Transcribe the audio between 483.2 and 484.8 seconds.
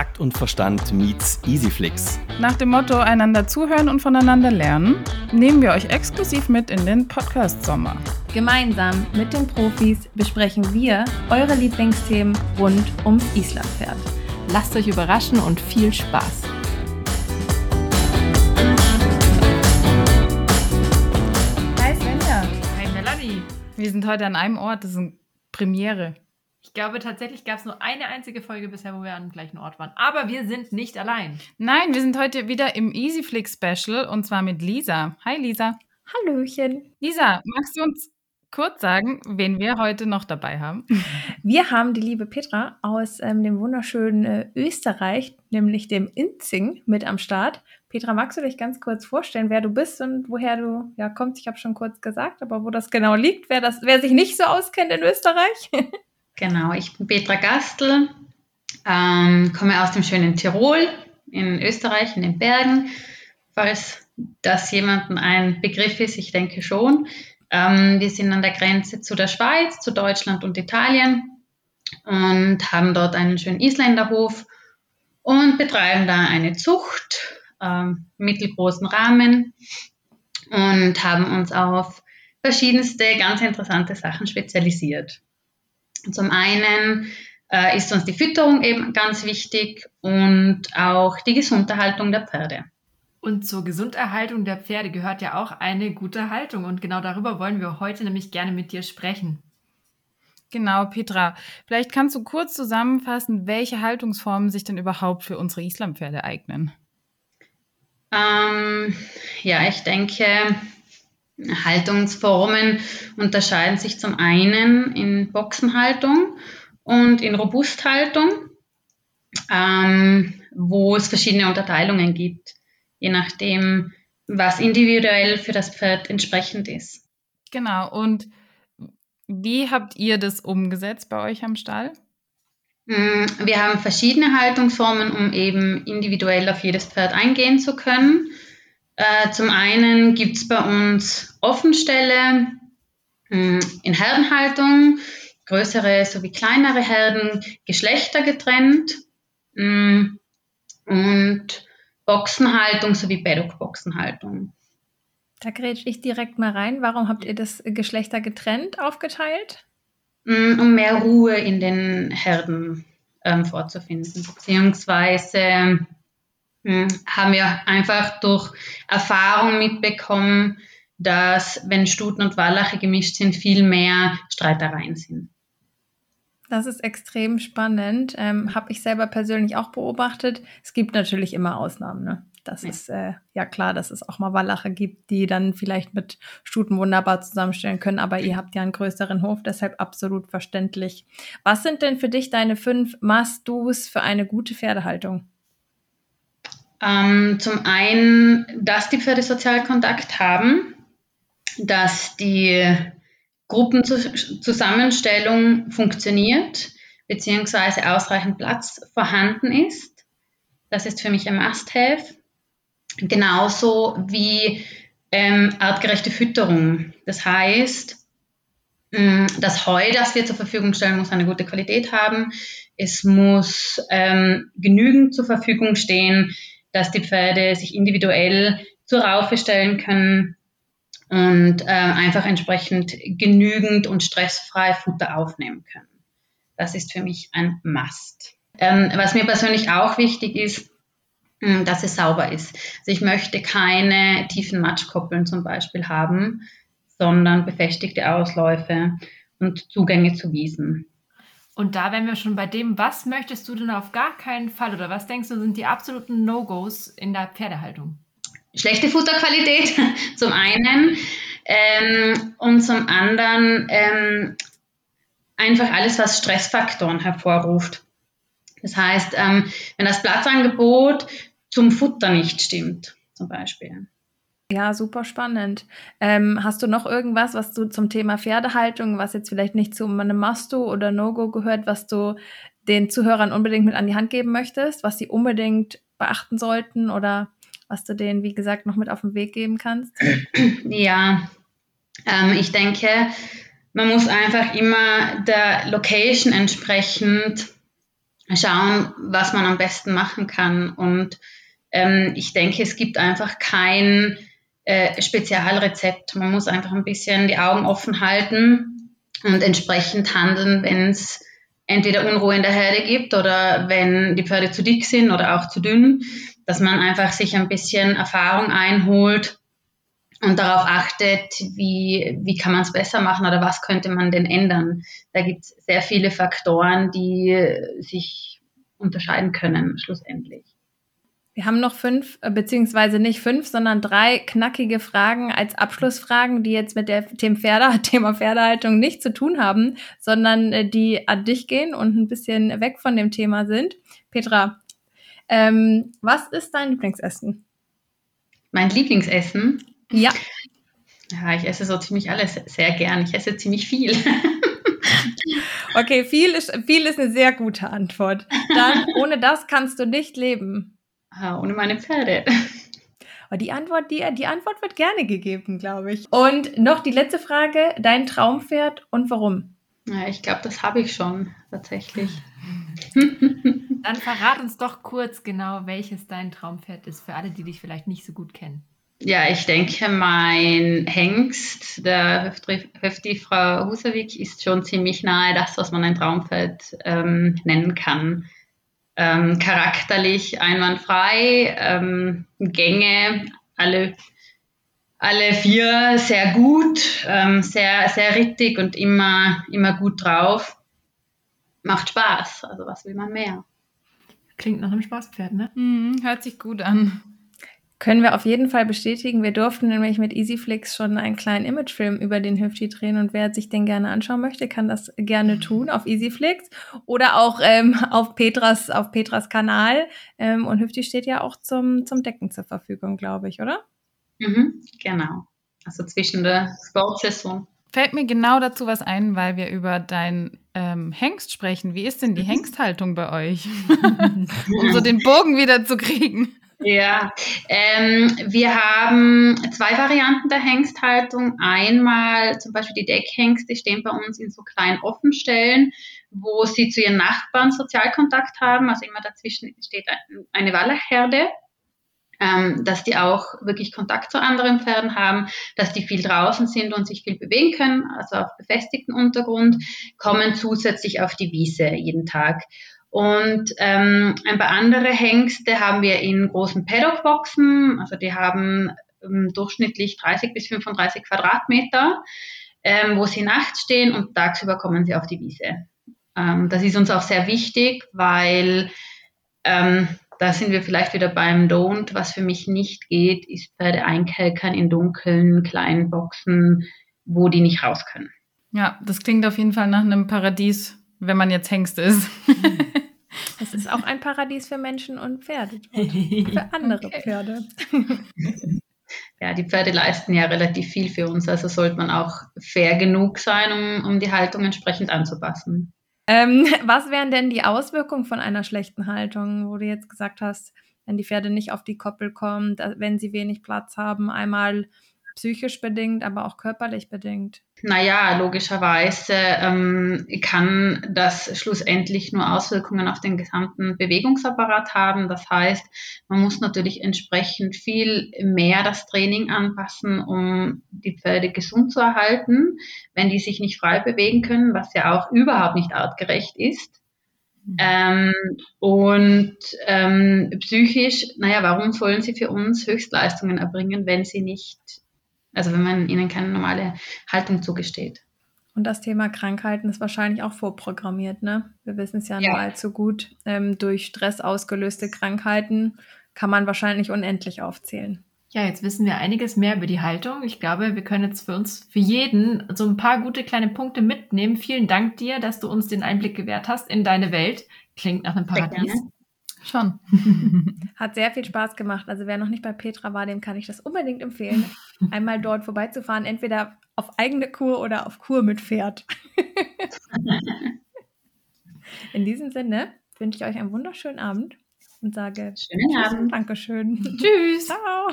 ist Pferde einkelkern in